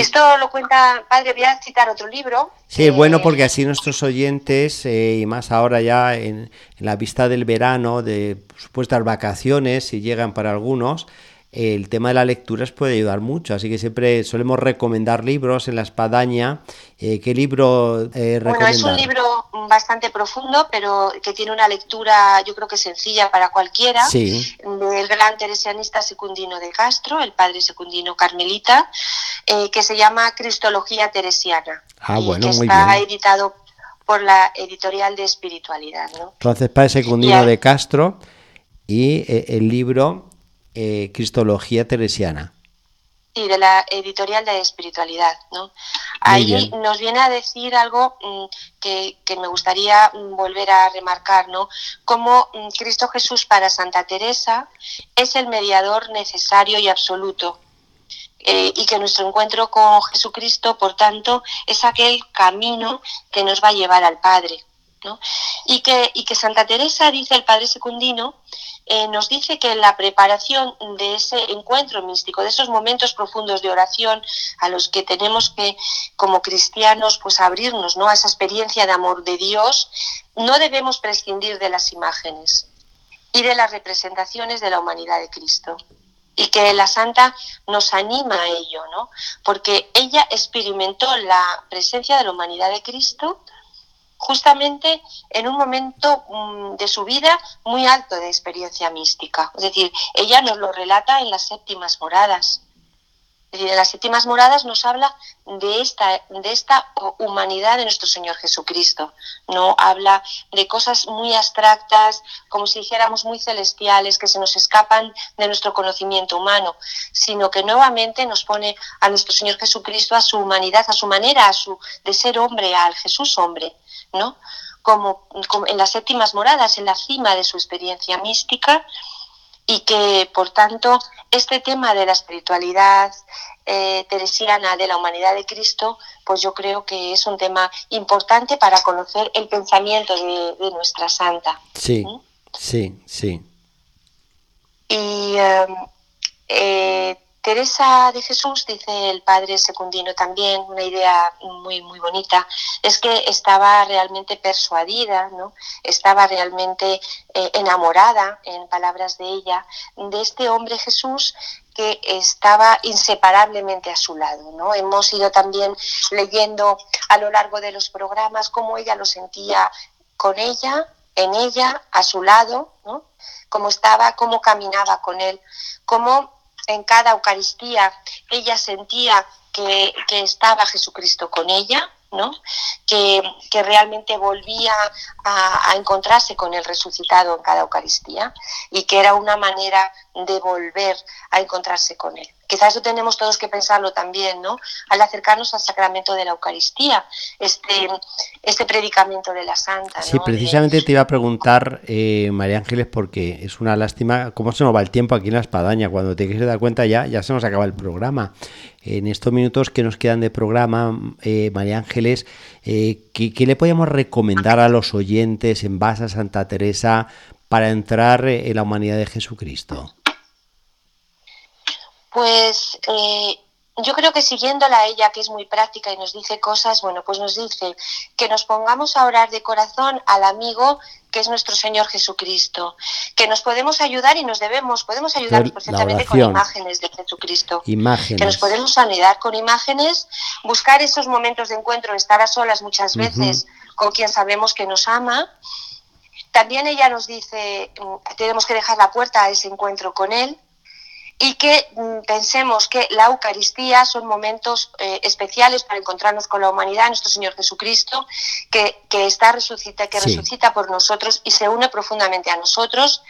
Esto 0.00 0.36
lo 0.38 0.50
cuenta, 0.50 1.04
padre, 1.08 1.32
voy 1.32 1.44
a 1.44 1.60
citar 1.62 1.88
otro 1.88 2.08
libro. 2.08 2.50
Sí, 2.66 2.90
bueno, 2.90 3.20
porque 3.20 3.44
así 3.44 3.64
nuestros 3.64 4.02
oyentes, 4.02 4.86
eh, 4.86 5.18
y 5.20 5.26
más 5.26 5.52
ahora 5.52 5.80
ya 5.80 6.14
en, 6.14 6.50
en, 6.78 6.86
la 6.86 6.96
vista 6.96 7.28
del 7.28 7.44
verano, 7.44 8.02
de 8.02 8.42
supuestas 8.56 9.04
vacaciones, 9.04 9.86
si 9.86 10.00
llegan 10.00 10.32
para 10.34 10.50
algunos, 10.50 11.06
el 11.52 11.90
tema 11.90 12.08
de 12.08 12.14
la 12.14 12.24
lectura 12.24 12.64
os 12.64 12.72
puede 12.72 12.94
ayudar 12.94 13.20
mucho. 13.20 13.54
Así 13.54 13.68
que 13.68 13.76
siempre 13.76 14.24
solemos 14.24 14.58
recomendar 14.58 15.22
libros 15.22 15.68
en 15.68 15.76
la 15.76 15.82
espadaña. 15.82 16.60
Eh, 16.98 17.20
¿Qué 17.20 17.34
libro 17.34 18.08
eh, 18.14 18.40
Bueno, 18.42 18.66
es 18.66 18.82
un 18.82 18.96
libro 18.96 19.22
bastante 19.68 20.08
profundo, 20.08 20.66
pero 20.72 21.12
que 21.22 21.34
tiene 21.34 21.52
una 21.52 21.68
lectura, 21.68 22.42
yo 22.46 22.54
creo 22.54 22.66
que 22.66 22.78
sencilla 22.78 23.30
para 23.30 23.50
cualquiera, 23.50 24.06
sí. 24.06 24.56
del 24.64 25.06
gran 25.08 25.36
teresianista 25.36 26.00
secundino 26.00 26.58
de 26.58 26.70
Castro, 26.70 27.20
el 27.20 27.34
padre 27.34 27.60
secundino 27.60 28.16
carmelita, 28.16 28.90
eh, 29.46 29.70
que 29.70 29.82
se 29.82 29.94
llama 29.94 30.34
Cristología 30.34 31.10
Teresiana. 31.10 31.82
Ah, 32.00 32.18
bueno, 32.18 32.48
que 32.48 32.56
muy 32.56 32.66
está 32.66 32.96
editado 32.96 33.54
por 34.06 34.22
la 34.22 34.52
editorial 34.56 35.16
de 35.16 35.24
espiritualidad. 35.24 36.10
Entonces, 36.32 36.70
padre 36.70 36.88
secundino 36.88 37.44
de 37.44 37.58
Castro 37.58 38.18
y 38.86 39.24
el 39.28 39.68
libro 39.68 40.31
eh, 40.74 41.10
Cristología 41.14 41.86
Teresiana. 41.86 42.52
Sí, 43.34 43.48
de 43.48 43.56
la 43.56 43.86
editorial 43.90 44.44
de 44.44 44.60
espiritualidad, 44.60 45.38
¿no? 45.52 45.70
Ahí 46.20 46.68
nos 46.82 46.98
viene 46.98 47.18
a 47.18 47.30
decir 47.30 47.74
algo 47.74 48.18
mm, 48.20 48.44
que, 48.78 49.16
me 49.40 49.48
gustaría 49.48 50.10
mm, 50.12 50.36
volver 50.36 50.70
a 50.70 50.90
remarcar, 50.90 51.48
¿no? 51.48 51.70
Como 52.04 52.48
mm, 52.52 52.68
Cristo 52.76 53.08
Jesús 53.08 53.46
para 53.46 53.70
Santa 53.70 54.04
Teresa 54.04 54.68
es 55.16 55.34
el 55.34 55.48
mediador 55.48 56.10
necesario 56.10 56.78
y 56.78 56.88
absoluto. 56.88 57.58
Eh, 58.40 58.72
y 58.76 58.84
que 58.84 58.98
nuestro 58.98 59.26
encuentro 59.26 59.70
con 59.70 60.02
Jesucristo, 60.02 60.76
por 60.76 60.94
tanto, 60.96 61.42
es 61.66 61.84
aquel 61.84 62.20
camino 62.32 63.00
que 63.30 63.44
nos 63.44 63.62
va 63.62 63.68
a 63.68 63.72
llevar 63.72 64.04
al 64.04 64.20
Padre. 64.20 64.62
¿no? 65.04 65.18
Y, 65.66 65.80
que, 65.80 66.10
y 66.12 66.24
que 66.24 66.34
Santa 66.34 66.66
Teresa, 66.66 67.10
dice 67.10 67.34
el 67.34 67.44
Padre 67.44 67.66
Secundino, 67.66 68.41
eh, 68.86 69.06
nos 69.08 69.28
dice 69.28 69.58
que 69.58 69.74
la 69.76 69.96
preparación 69.96 70.74
de 70.98 71.14
ese 71.14 71.38
encuentro 71.52 72.02
místico, 72.02 72.42
de 72.42 72.48
esos 72.48 72.68
momentos 72.68 73.14
profundos 73.14 73.62
de 73.62 73.70
oración 73.70 74.22
a 74.58 74.68
los 74.68 74.88
que 74.88 75.02
tenemos 75.02 75.50
que, 75.50 75.76
como 76.16 76.42
cristianos, 76.42 77.18
pues 77.18 77.38
abrirnos 77.40 77.96
¿no? 77.96 78.08
a 78.08 78.14
esa 78.14 78.26
experiencia 78.26 78.86
de 78.86 78.92
amor 78.92 79.22
de 79.22 79.36
Dios, 79.36 79.90
no 80.34 80.58
debemos 80.58 80.98
prescindir 80.98 81.58
de 81.58 81.68
las 81.68 81.92
imágenes 81.92 82.68
y 83.32 83.42
de 83.42 83.54
las 83.54 83.70
representaciones 83.70 84.60
de 84.60 84.70
la 84.70 84.80
humanidad 84.80 85.20
de 85.20 85.30
Cristo. 85.30 85.76
y 86.34 86.46
que 86.48 86.72
la 86.72 86.86
santa 86.86 87.36
nos 87.66 87.92
anima 87.92 88.34
a 88.34 88.48
ello, 88.48 88.82
¿no? 88.90 89.10
Porque 89.44 89.90
ella 89.92 90.26
experimentó 90.30 91.14
la 91.18 91.44
presencia 91.68 92.16
de 92.16 92.24
la 92.24 92.30
humanidad 92.30 92.70
de 92.70 92.82
Cristo 92.82 93.44
justamente 94.22 95.02
en 95.30 95.48
un 95.48 95.56
momento 95.56 96.24
mm, 96.28 96.76
de 96.76 96.86
su 96.86 97.04
vida 97.04 97.36
muy 97.64 97.86
alto 97.86 98.14
de 98.14 98.28
experiencia 98.28 98.88
mística. 98.90 99.50
Es 99.56 99.64
decir, 99.64 99.90
ella 100.14 100.40
nos 100.42 100.58
lo 100.58 100.70
relata 100.70 101.20
en 101.20 101.28
las 101.28 101.48
séptimas 101.48 102.00
moradas. 102.00 102.62
Decir, 103.52 103.68
en 103.68 103.76
las 103.76 103.90
séptimas 103.90 104.24
moradas 104.24 104.64
nos 104.64 104.86
habla 104.86 105.14
de 105.44 105.82
esta, 105.82 106.22
de 106.30 106.52
esta 106.52 106.90
humanidad 107.18 107.76
de 107.76 107.84
nuestro 107.84 108.08
Señor 108.08 108.34
Jesucristo. 108.36 109.12
No 109.46 109.76
habla 109.78 110.22
de 110.52 110.66
cosas 110.66 111.06
muy 111.06 111.34
abstractas, 111.34 112.22
como 112.48 112.66
si 112.66 112.78
dijéramos 112.78 113.26
muy 113.26 113.38
celestiales, 113.38 114.18
que 114.18 114.26
se 114.26 114.38
nos 114.38 114.56
escapan 114.56 115.12
de 115.36 115.46
nuestro 115.46 115.74
conocimiento 115.74 116.38
humano, 116.38 116.76
sino 117.12 117.50
que 117.50 117.62
nuevamente 117.62 118.24
nos 118.24 118.42
pone 118.42 118.74
a 119.00 119.10
nuestro 119.10 119.34
Señor 119.34 119.58
Jesucristo, 119.58 120.16
a 120.16 120.22
su 120.22 120.38
humanidad, 120.38 120.86
a 120.88 120.94
su 120.94 121.06
manera, 121.06 121.46
a 121.46 121.52
su 121.52 121.78
de 122.04 122.14
ser 122.14 122.38
hombre, 122.38 122.74
al 122.74 122.94
Jesús 122.94 123.36
hombre, 123.36 123.76
¿no? 124.14 124.36
como 124.82 125.28
en 125.66 125.76
las 125.76 125.90
séptimas 125.90 126.34
moradas, 126.34 126.78
en 126.78 126.86
la 126.86 126.94
cima 126.94 127.36
de 127.36 127.44
su 127.44 127.56
experiencia 127.56 128.18
mística, 128.18 128.84
y 129.66 129.80
que, 129.80 130.28
por 130.34 130.50
tanto, 130.50 130.98
este 131.30 131.60
tema 131.60 131.94
de 131.94 132.06
la 132.06 132.12
espiritualidad 132.12 133.12
eh, 133.64 134.04
teresiana 134.10 134.76
de 134.76 134.88
la 134.88 134.96
humanidad 134.96 135.34
de 135.34 135.46
Cristo, 135.46 135.98
pues 136.24 136.42
yo 136.42 136.52
creo 136.52 136.84
que 136.84 137.12
es 137.12 137.26
un 137.26 137.38
tema 137.38 137.70
importante 137.90 138.56
para 138.56 138.82
conocer 138.82 139.30
el 139.34 139.48
pensamiento 139.48 140.14
de, 140.14 140.70
nuestra 140.72 141.08
santa. 141.08 141.60
Sí, 141.74 142.04
sí, 142.58 143.02
sí. 143.06 143.40
Y 144.88 145.36
em, 145.36 145.76
eh, 146.48 147.16
Teresa 147.42 148.12
de 148.12 148.22
Jesús, 148.22 148.64
dice 148.66 149.10
el 149.10 149.22
padre 149.22 149.58
secundino 149.58 150.14
también, 150.14 150.60
una 150.68 150.82
idea 150.82 151.34
muy, 151.40 151.82
muy 151.82 151.98
bonita, 151.98 152.46
es 152.82 152.98
que 152.98 153.24
estaba 153.26 153.84
realmente 153.84 154.36
persuadida, 154.36 155.28
¿no? 155.30 155.52
estaba 155.82 156.28
realmente 156.28 157.00
eh, 157.34 157.50
enamorada, 157.54 158.38
en 158.44 158.68
palabras 158.68 159.18
de 159.18 159.24
ella, 159.24 159.66
de 159.96 160.20
este 160.20 160.48
hombre 160.48 160.78
Jesús 160.78 161.34
que 161.74 162.00
estaba 162.04 162.78
inseparablemente 162.82 163.90
a 163.90 163.96
su 163.96 164.16
lado. 164.16 164.52
¿no? 164.52 164.72
Hemos 164.72 165.12
ido 165.12 165.32
también 165.32 165.76
leyendo 166.12 166.78
a 167.08 167.18
lo 167.18 167.28
largo 167.32 167.60
de 167.60 167.72
los 167.72 167.90
programas 167.90 168.50
cómo 168.50 168.78
ella 168.78 168.94
lo 168.94 169.04
sentía 169.04 169.68
con 170.16 170.38
ella, 170.38 170.86
en 171.16 171.34
ella, 171.34 171.82
a 171.90 172.04
su 172.04 172.22
lado, 172.22 172.72
¿no? 172.84 173.02
cómo 173.48 173.68
estaba, 173.68 174.14
cómo 174.14 174.40
caminaba 174.40 175.02
con 175.02 175.20
él, 175.20 175.40
cómo 175.84 176.41
en 176.66 176.84
cada 176.84 177.12
Eucaristía 177.12 177.92
ella 178.30 178.56
sentía 178.56 179.26
que, 179.52 179.94
estaba 180.08 180.66
Jesucristo 180.66 181.30
con 181.30 181.50
ella, 181.50 181.90
¿no? 182.10 182.32
Que, 182.86 183.22
realmente 183.52 184.16
volvía 184.16 184.74
a, 185.24 185.74
encontrarse 185.76 186.36
con 186.36 186.54
el 186.54 186.64
resucitado 186.64 187.36
en 187.36 187.42
cada 187.42 187.62
Eucaristía 187.62 188.32
y 188.70 188.84
que 188.84 188.98
era 188.98 189.14
una 189.14 189.36
manera 189.36 189.92
de 190.14 190.40
volver 190.40 190.96
a 191.30 191.40
encontrarse 191.40 191.96
con 191.96 192.16
él. 192.18 192.28
Quizás 192.46 192.74
eso 192.74 192.82
tenemos 192.82 193.16
todos 193.16 193.38
que 193.38 193.48
pensarlo 193.48 193.92
también, 193.92 194.42
¿no? 194.42 194.58
Al 194.90 195.00
acercarnos 195.00 195.54
al 195.54 195.60
sacramento 195.60 196.12
de 196.12 196.26
la 196.26 196.32
Eucaristía, 196.32 197.02
este, 197.38 197.88
este 198.42 198.66
predicamento 198.66 199.32
de 199.32 199.42
la 199.44 199.56
Santa. 199.56 200.02
Sí, 200.02 200.18
precisamente 200.22 200.82
te 200.82 200.92
iba 200.92 201.00
a 201.00 201.06
preguntar, 201.06 201.80
eh, 201.86 202.28
María 202.30 202.58
Ángeles, 202.58 202.86
porque 202.88 203.40
es 203.42 203.60
una 203.62 203.74
lástima 203.74 204.32
cómo 204.32 204.52
se 204.52 204.64
nos 204.64 204.74
va 204.74 204.82
el 204.82 204.90
tiempo 204.90 205.14
aquí 205.14 205.28
en 205.28 205.34
la 205.34 205.40
espadaña. 205.40 205.88
Cuando 205.88 206.14
te 206.14 206.26
quieres 206.26 206.46
dar 206.46 206.58
cuenta 206.58 206.84
ya, 206.84 207.06
ya 207.06 207.22
se 207.22 207.32
nos 207.32 207.42
acaba 207.42 207.64
el 207.64 207.72
programa. 207.72 208.34
En 208.82 209.06
estos 209.06 209.32
minutos 209.32 209.70
que 209.70 209.82
nos 209.82 209.96
quedan 209.96 210.20
de 210.20 210.28
programa, 210.28 210.94
eh, 211.22 211.50
María 211.54 211.78
Ángeles, 211.78 212.26
eh, 212.64 212.98
¿qué, 213.14 213.32
¿qué, 213.32 213.46
le 213.46 213.56
podemos 213.56 213.88
recomendar 213.88 214.58
a 214.58 214.68
los 214.68 214.92
oyentes 214.92 215.64
en 215.64 215.78
base 215.78 216.04
a 216.04 216.08
Santa 216.10 216.48
Teresa 216.48 217.08
para 217.48 217.70
entrar 217.70 218.26
en 218.26 218.54
la 218.54 218.62
humanidad 218.62 218.98
de 218.98 219.06
Jesucristo? 219.06 219.94
Pues 222.12 222.78
eh, 222.86 223.38
yo 223.78 223.94
creo 223.94 224.12
que 224.12 224.20
siguiéndola 224.20 224.78
a 224.78 224.86
ella, 224.86 225.10
que 225.10 225.20
es 225.20 225.30
muy 225.30 225.46
práctica 225.46 225.92
y 225.92 225.96
nos 225.96 226.12
dice 226.12 226.38
cosas, 226.40 226.82
bueno, 226.82 227.02
pues 227.04 227.18
nos 227.18 227.36
dice 227.36 227.74
que 228.16 228.28
nos 228.28 228.44
pongamos 228.44 228.96
a 228.96 229.06
orar 229.06 229.30
de 229.30 229.42
corazón 229.42 230.02
al 230.06 230.24
amigo 230.24 230.78
que 231.10 231.20
es 231.20 231.28
nuestro 231.28 231.54
Señor 231.54 231.86
Jesucristo, 231.88 232.76
que 233.16 233.26
nos 233.28 233.42
podemos 233.42 233.80
ayudar 233.80 234.16
y 234.16 234.24
nos 234.24 234.40
debemos, 234.40 234.84
podemos 234.84 235.14
ayudarnos 235.16 235.52
perfectamente 235.52 236.06
con 236.06 236.20
imágenes 236.20 236.80
de 236.80 236.88
Jesucristo, 236.88 237.62
imágenes. 237.66 238.20
que 238.20 238.26
nos 238.26 238.38
podemos 238.38 238.76
ayudar 238.78 239.18
con 239.18 239.34
imágenes, 239.34 240.08
buscar 240.42 240.80
esos 240.82 241.06
momentos 241.06 241.48
de 241.48 241.56
encuentro, 241.56 241.94
estar 241.94 242.20
a 242.20 242.26
solas 242.26 242.62
muchas 242.62 242.96
veces 242.96 243.46
con 243.74 243.90
quien 243.92 244.08
sabemos 244.08 244.54
que 244.54 244.66
nos 244.66 244.88
ama. 244.88 245.30
También 246.30 246.66
ella 246.66 246.88
nos 246.88 247.06
dice, 247.06 247.70
mm, 247.78 248.14
tenemos 248.16 248.46
que 248.46 248.54
dejar 248.54 248.78
la 248.78 248.90
puerta 248.90 249.24
a 249.24 249.28
ese 249.28 249.48
encuentro 249.48 249.92
con 249.92 250.12
Él, 250.12 250.38
y 251.18 251.34
que 251.34 251.68
mm, 251.76 252.04
pensemos 252.06 252.68
que 252.68 252.86
la 252.90 253.06
Eucaristía 253.06 253.84
son 253.84 254.06
momentos 254.06 254.72
eh, 254.78 255.00
especiales 255.02 255.62
para 255.62 255.78
encontrarnos 255.78 256.26
con 256.26 256.40
la 256.40 256.50
humanidad, 256.50 256.88
nuestro 256.88 257.10
Señor 257.10 257.34
Jesucristo, 257.34 258.06
que, 258.50 258.76
que 258.88 259.06
está 259.06 259.32
resucita, 259.32 259.86
que 259.86 260.00
resucita 260.00 260.52
por 260.52 260.70
nosotros 260.70 261.20
y 261.24 261.30
se 261.30 261.48
une 261.48 261.68
profundamente 261.68 262.30
a 262.30 262.36
nosotros 262.36 263.02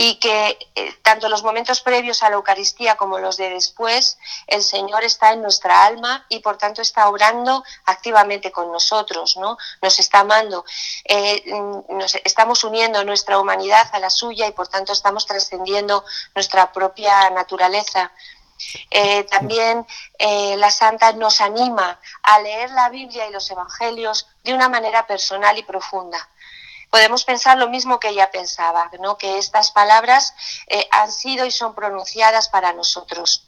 y 0.00 0.14
que 0.20 0.56
eh, 0.76 0.94
tanto 1.02 1.28
los 1.28 1.42
momentos 1.42 1.80
previos 1.80 2.22
a 2.22 2.30
la 2.30 2.36
Eucaristía 2.36 2.94
como 2.94 3.18
los 3.18 3.36
de 3.36 3.50
después, 3.50 4.16
el 4.46 4.62
Señor 4.62 5.02
está 5.02 5.32
en 5.32 5.42
nuestra 5.42 5.84
alma 5.86 6.24
y 6.28 6.38
por 6.38 6.56
tanto 6.56 6.82
está 6.82 7.08
obrando 7.08 7.64
activamente 7.84 8.52
con 8.52 8.70
nosotros, 8.70 9.36
¿no? 9.38 9.58
Nos 9.82 9.98
está 9.98 10.20
amando, 10.20 10.64
eh, 11.02 11.42
nos 11.88 12.14
estamos 12.14 12.62
uniendo 12.62 13.02
nuestra 13.02 13.40
humanidad 13.40 13.88
a 13.90 13.98
la 13.98 14.08
suya 14.08 14.46
y 14.46 14.52
por 14.52 14.68
tanto 14.68 14.92
estamos 14.92 15.26
trascendiendo 15.26 16.04
nuestra 16.32 16.72
propia 16.72 17.30
naturaleza. 17.30 18.12
Eh, 18.90 19.24
también 19.24 19.84
la 20.20 20.70
Santa 20.70 21.12
nos 21.12 21.40
anima 21.40 21.98
a 22.22 22.40
leer 22.40 22.70
la 22.70 22.88
Biblia 22.88 23.26
y 23.26 23.32
los 23.32 23.50
Evangelios 23.50 24.28
de 24.44 24.54
una 24.54 24.68
manera 24.68 25.08
personal 25.08 25.58
y 25.58 25.64
profunda 25.64 26.28
podemos 26.90 27.24
pensar 27.24 27.58
lo 27.58 27.68
mismo 27.68 28.00
que 28.00 28.08
ella 28.08 28.30
pensaba, 28.30 28.90
¿no? 29.00 29.18
que 29.18 29.38
estas 29.38 29.70
palabras 29.70 30.34
eh, 30.68 30.86
han 30.90 31.12
sido 31.12 31.44
y 31.46 31.50
son 31.50 31.74
pronunciadas 31.74 32.48
para 32.48 32.72
nosotros. 32.72 33.44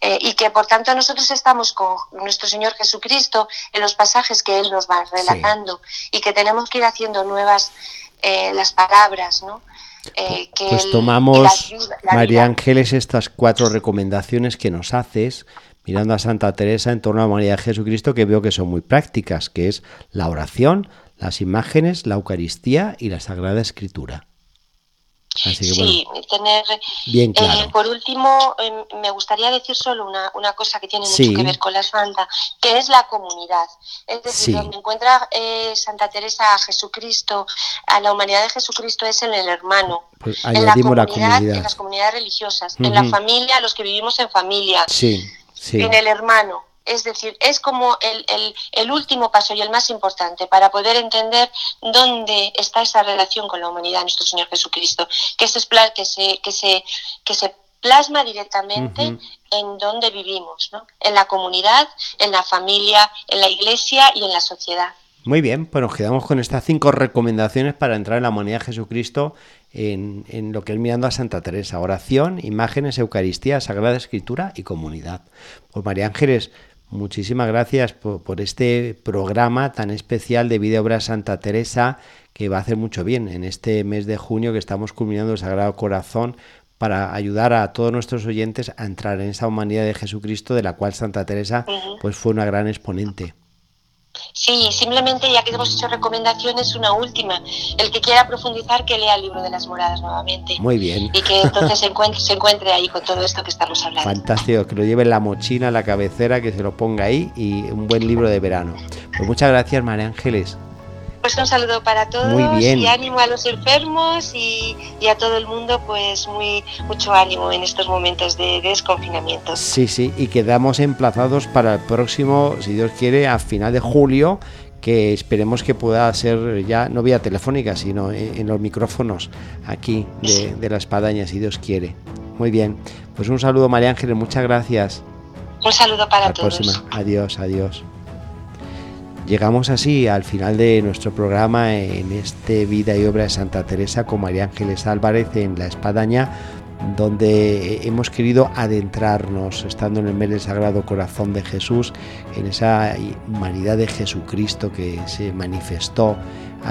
Eh, 0.00 0.18
y 0.20 0.34
que 0.34 0.50
por 0.50 0.66
tanto 0.66 0.94
nosotros 0.94 1.30
estamos 1.30 1.72
con 1.72 1.96
nuestro 2.12 2.48
Señor 2.48 2.74
Jesucristo 2.74 3.48
en 3.72 3.80
los 3.80 3.94
pasajes 3.94 4.42
que 4.42 4.58
Él 4.58 4.70
nos 4.70 4.88
va 4.88 5.04
relatando 5.04 5.80
y 6.10 6.20
que 6.20 6.32
tenemos 6.32 6.68
que 6.68 6.78
ir 6.78 6.84
haciendo 6.84 7.24
nuevas 7.24 7.72
eh, 8.20 8.52
las 8.52 8.72
palabras, 8.72 9.42
¿no? 9.42 9.62
pues 10.58 10.90
tomamos, 10.90 11.72
María 12.12 12.44
Ángeles, 12.44 12.92
estas 12.92 13.30
cuatro 13.30 13.70
recomendaciones 13.70 14.58
que 14.58 14.70
nos 14.70 14.92
haces, 14.92 15.46
mirando 15.86 16.12
a 16.12 16.18
Santa 16.18 16.52
Teresa 16.52 16.92
en 16.92 17.00
torno 17.00 17.22
a 17.22 17.28
María 17.28 17.52
de 17.52 17.62
Jesucristo, 17.62 18.14
que 18.14 18.26
veo 18.26 18.42
que 18.42 18.52
son 18.52 18.68
muy 18.68 18.82
prácticas, 18.82 19.48
que 19.48 19.68
es 19.68 19.82
la 20.10 20.28
oración, 20.28 20.88
las 21.24 21.40
imágenes, 21.40 22.06
la 22.06 22.16
Eucaristía 22.16 22.96
y 22.98 23.08
la 23.08 23.18
Sagrada 23.18 23.60
Escritura. 23.60 24.26
sí, 25.34 26.06
tener. 26.30 26.64
Bien 27.06 27.30
eh, 27.30 27.34
claro. 27.34 27.70
por 27.70 27.86
último, 27.86 28.54
em, 28.58 29.00
me 29.00 29.10
gustaría 29.10 29.50
decir 29.50 29.74
solo 29.74 30.06
una, 30.06 30.52
cosa 30.52 30.78
que 30.78 30.86
tiene 30.86 31.06
mucho 31.08 31.34
que 31.34 31.42
ver 31.42 31.58
con 31.58 31.72
la 31.72 31.82
Santa, 31.82 32.28
que 32.60 32.76
es 32.78 32.88
la 32.88 33.06
comunidad. 33.08 33.66
Es 34.06 34.22
decir, 34.22 34.54
donde 34.54 34.76
encuentra 34.76 35.26
eh, 35.30 35.72
Santa 35.74 36.08
Teresa 36.08 36.54
a 36.54 36.58
Jesucristo, 36.58 37.46
a 37.86 38.00
la 38.00 38.12
humanidad 38.12 38.42
de 38.42 38.50
Jesucristo, 38.50 39.06
es 39.06 39.22
en 39.22 39.32
el 39.32 39.48
hermano. 39.48 40.04
Pues 40.18 40.44
en 40.44 40.64
la 40.64 40.74
comunidad, 40.74 41.42
en 41.42 41.62
las 41.62 41.74
comunidades 41.74 42.14
religiosas, 42.14 42.76
en 42.78 42.92
la 42.92 43.04
familia, 43.04 43.60
los 43.60 43.74
que 43.74 43.82
vivimos 43.82 44.18
en 44.18 44.28
familia. 44.28 44.84
Sí, 44.88 45.26
sí. 45.54 45.80
En 45.80 45.94
el 45.94 46.06
hermano 46.06 46.73
es 46.84 47.04
decir, 47.04 47.36
es 47.40 47.60
como 47.60 47.96
el, 48.00 48.90
último 48.90 49.30
paso 49.30 49.54
y 49.54 49.60
el 49.60 49.70
más 49.70 49.90
importante 49.90 50.46
para 50.46 50.70
poder 50.70 50.96
entender 50.96 51.50
dónde 51.80 52.52
está 52.56 52.82
esa 52.82 53.02
relación 53.02 53.48
con 53.48 53.60
la 53.60 53.68
humanidad, 53.68 54.02
nuestro 54.02 54.26
Señor 54.26 54.48
Jesucristo, 54.48 55.08
que 55.36 55.48
se, 55.48 55.60
que 55.94 56.04
se, 56.04 56.40
que 56.42 56.52
se, 56.52 56.84
que 57.24 57.34
se 57.34 57.54
plasma 57.80 58.24
directamente 58.24 59.18
en 59.50 59.78
donde 59.78 60.10
vivimos, 60.10 60.70
¿no? 60.72 60.86
en 61.00 61.14
la 61.14 61.26
comunidad, 61.26 61.88
en 62.18 62.32
la 62.32 62.42
familia, 62.42 63.10
en 63.28 63.40
la 63.40 63.48
iglesia 63.48 64.10
y 64.14 64.24
en 64.24 64.32
la 64.32 64.40
sociedad. 64.40 64.94
Muy 65.26 65.40
bien, 65.40 65.64
pues 65.64 65.80
nos 65.80 65.94
quedamos 65.94 66.26
con 66.26 66.38
estas 66.38 66.64
cinco 66.64 66.92
recomendaciones 66.92 67.74
para 67.74 67.96
entrar 67.96 68.18
en 68.18 68.24
la 68.24 68.28
humanidad 68.28 68.58
de 68.58 68.66
Jesucristo 68.66 69.34
en, 69.72 70.24
en, 70.28 70.52
lo 70.52 70.64
que 70.64 70.72
es 70.72 70.78
mirando 70.78 71.06
a 71.06 71.10
Santa 71.10 71.40
Teresa. 71.40 71.78
Oración, 71.78 72.40
imágenes, 72.42 72.98
Eucaristía, 72.98 73.60
Sagrada 73.60 73.96
Escritura 73.96 74.52
y 74.54 74.64
comunidad. 74.64 75.22
Pues 75.72 75.84
María 75.84 76.06
Ángeles, 76.06 76.50
Muchísimas 76.90 77.48
gracias 77.48 77.92
por, 77.92 78.40
este 78.40 78.96
programa 79.02 79.72
tan 79.72 79.90
especial 79.90 80.48
de 80.48 80.58
Vida 80.58 80.80
Obra 80.80 81.00
Santa 81.00 81.40
Teresa 81.40 81.98
que 82.32 82.48
va 82.48 82.58
a 82.58 82.60
hacer 82.60 82.76
mucho 82.76 83.04
bien 83.04 83.28
en 83.28 83.42
este 83.42 83.82
mes 83.84 84.06
de 84.06 84.16
junio 84.16 84.52
que 84.52 84.58
estamos 84.58 84.92
culminando 84.92 85.32
el 85.32 85.38
Sagrado 85.38 85.74
Corazón 85.74 86.36
para 86.78 87.14
ayudar 87.14 87.52
a 87.52 87.72
todos 87.72 87.92
nuestros 87.92 88.26
oyentes 88.26 88.72
a 88.76 88.84
entrar 88.84 89.20
en 89.20 89.30
esa 89.30 89.46
humanidad 89.46 89.84
de 89.84 89.94
Jesucristo 89.94 90.54
de 90.54 90.62
la 90.62 90.74
cual 90.74 90.92
Santa 90.92 91.24
Teresa 91.26 91.64
pues 92.00 92.16
fue 92.16 92.32
una 92.32 92.44
gran 92.44 92.68
exponente. 92.68 93.34
Sí, 94.32 94.68
simplemente 94.72 95.30
ya 95.32 95.42
que 95.42 95.50
hemos 95.52 95.74
hecho 95.74 95.88
recomendaciones, 95.88 96.74
una 96.74 96.92
última. 96.92 97.42
El 97.78 97.90
que 97.90 98.00
quiera 98.00 98.26
profundizar, 98.26 98.84
que 98.84 98.98
lea 98.98 99.14
el 99.14 99.22
libro 99.22 99.42
de 99.42 99.50
las 99.50 99.66
moradas 99.66 100.00
nuevamente. 100.00 100.56
Muy 100.60 100.78
bien. 100.78 101.10
Y 101.12 101.22
que 101.22 101.42
entonces 101.42 101.78
se 101.78 101.86
encuentre, 101.86 102.20
se 102.20 102.32
encuentre 102.34 102.72
ahí 102.72 102.88
con 102.88 103.02
todo 103.02 103.22
esto 103.22 103.42
que 103.42 103.50
estamos 103.50 103.84
hablando. 103.84 104.08
Fantástico, 104.08 104.66
que 104.66 104.74
lo 104.74 104.84
lleve 104.84 105.02
en 105.02 105.10
la 105.10 105.20
mochila, 105.20 105.68
en 105.68 105.74
la 105.74 105.82
cabecera, 105.82 106.40
que 106.40 106.52
se 106.52 106.62
lo 106.62 106.76
ponga 106.76 107.04
ahí 107.04 107.32
y 107.36 107.62
un 107.70 107.86
buen 107.86 108.06
libro 108.06 108.28
de 108.28 108.40
verano. 108.40 108.74
Pues 109.16 109.28
muchas 109.28 109.50
gracias, 109.50 109.82
María 109.82 110.06
Ángeles. 110.06 110.56
Pues 111.24 111.38
un 111.38 111.46
saludo 111.46 111.82
para 111.82 112.10
todos 112.10 112.38
y 112.60 112.86
ánimo 112.86 113.18
a 113.18 113.26
los 113.26 113.46
enfermos 113.46 114.34
y, 114.34 114.76
a 115.08 115.14
todo 115.16 115.38
el 115.38 115.46
mundo, 115.46 115.80
pues 115.86 116.28
muy 116.28 116.62
mucho 116.86 117.14
ánimo 117.14 117.50
en 117.50 117.62
estos 117.62 117.88
momentos 117.88 118.36
de, 118.36 118.60
desconfinamiento. 118.60 119.56
Sí, 119.56 119.88
sí, 119.88 120.12
y 120.18 120.26
quedamos 120.26 120.80
emplazados 120.80 121.46
para 121.46 121.76
el 121.76 121.80
próximo, 121.80 122.56
si 122.60 122.74
Dios 122.74 122.92
quiere, 122.98 123.26
a 123.26 123.38
final 123.38 123.72
de 123.72 123.80
julio, 123.80 124.38
que 124.82 125.14
esperemos 125.14 125.62
que 125.62 125.74
pueda 125.74 126.12
ser 126.12 126.66
ya 126.66 126.90
no 126.90 127.02
vía 127.02 127.20
telefónica, 127.20 127.74
sino 127.74 128.12
en, 128.12 128.46
los 128.46 128.60
micrófonos 128.60 129.30
aquí 129.66 130.06
de, 130.20 130.68
la 130.68 130.76
espadaña, 130.76 131.26
si 131.26 131.38
Dios 131.38 131.58
quiere. 131.58 131.96
Muy 132.36 132.50
bien, 132.50 132.76
pues 133.16 133.30
un 133.30 133.40
saludo 133.40 133.70
María 133.70 133.88
Ángeles, 133.88 134.14
muchas 134.14 134.42
gracias. 134.42 135.02
Un 135.64 135.72
saludo 135.72 136.06
para 136.06 136.34
todos. 136.34 136.58
Próxima. 136.58 136.84
Adiós, 136.90 137.38
adiós. 137.38 137.82
Llegamos 139.26 139.70
así 139.70 140.06
al 140.06 140.22
final 140.22 140.58
de 140.58 140.82
nuestro 140.82 141.10
programa 141.10 141.74
en 141.74 142.12
este 142.12 142.66
Vida 142.66 142.94
y 142.94 143.06
Obra 143.06 143.22
de 143.22 143.30
Santa 143.30 143.64
Teresa 143.64 144.04
con 144.04 144.20
María 144.20 144.44
Ángeles 144.44 144.86
Álvarez 144.86 145.34
en 145.34 145.58
La 145.58 145.66
Espadaña, 145.66 146.30
donde 146.94 147.80
hemos 147.86 148.10
querido 148.10 148.50
adentrarnos, 148.54 149.64
estando 149.64 150.00
en 150.00 150.08
el 150.08 150.14
mes 150.14 150.42
Sagrado 150.42 150.84
Corazón 150.84 151.32
de 151.32 151.42
Jesús, 151.42 151.94
en 152.36 152.48
esa 152.48 152.94
humanidad 153.26 153.78
de 153.78 153.86
Jesucristo 153.86 154.70
que 154.70 155.00
se 155.06 155.32
manifestó 155.32 156.16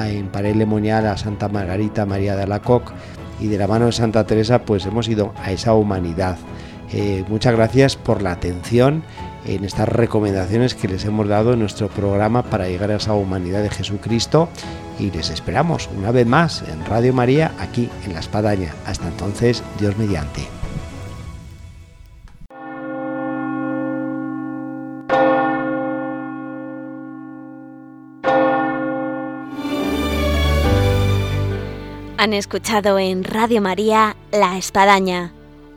en 0.05 0.27
Parelemonial 0.27 1.07
a 1.07 1.17
Santa 1.17 1.49
Margarita 1.49 2.05
María 2.05 2.35
de 2.35 2.43
Alacoc 2.43 2.93
y 3.39 3.47
de 3.47 3.57
la 3.57 3.67
mano 3.67 3.87
de 3.87 3.93
Santa 3.93 4.27
Teresa 4.27 4.63
pues 4.63 4.85
hemos 4.85 5.09
ido 5.09 5.33
a 5.43 5.51
esa 5.51 5.73
humanidad. 5.73 6.37
Eh, 6.91 7.23
muchas 7.27 7.55
gracias 7.55 7.95
por 7.95 8.21
la 8.21 8.31
atención 8.31 9.03
en 9.45 9.65
estas 9.65 9.89
recomendaciones 9.89 10.75
que 10.75 10.87
les 10.87 11.05
hemos 11.05 11.27
dado 11.27 11.53
en 11.53 11.59
nuestro 11.59 11.89
programa 11.89 12.43
para 12.43 12.67
llegar 12.67 12.91
a 12.91 12.95
esa 12.95 13.13
humanidad 13.13 13.61
de 13.63 13.69
Jesucristo 13.69 14.49
y 14.99 15.11
les 15.11 15.29
esperamos 15.29 15.89
una 15.97 16.11
vez 16.11 16.27
más 16.27 16.63
en 16.63 16.85
Radio 16.85 17.13
María 17.13 17.53
aquí 17.59 17.89
en 18.05 18.13
La 18.13 18.19
Espadaña. 18.19 18.73
Hasta 18.85 19.07
entonces, 19.07 19.63
Dios 19.79 19.97
mediante. 19.97 20.41
Han 32.17 32.31
escuchado 32.31 32.99
en 32.99 33.25
Radio 33.25 33.61
María 33.61 34.15
La 34.31 34.57
Espadaña 34.57 35.33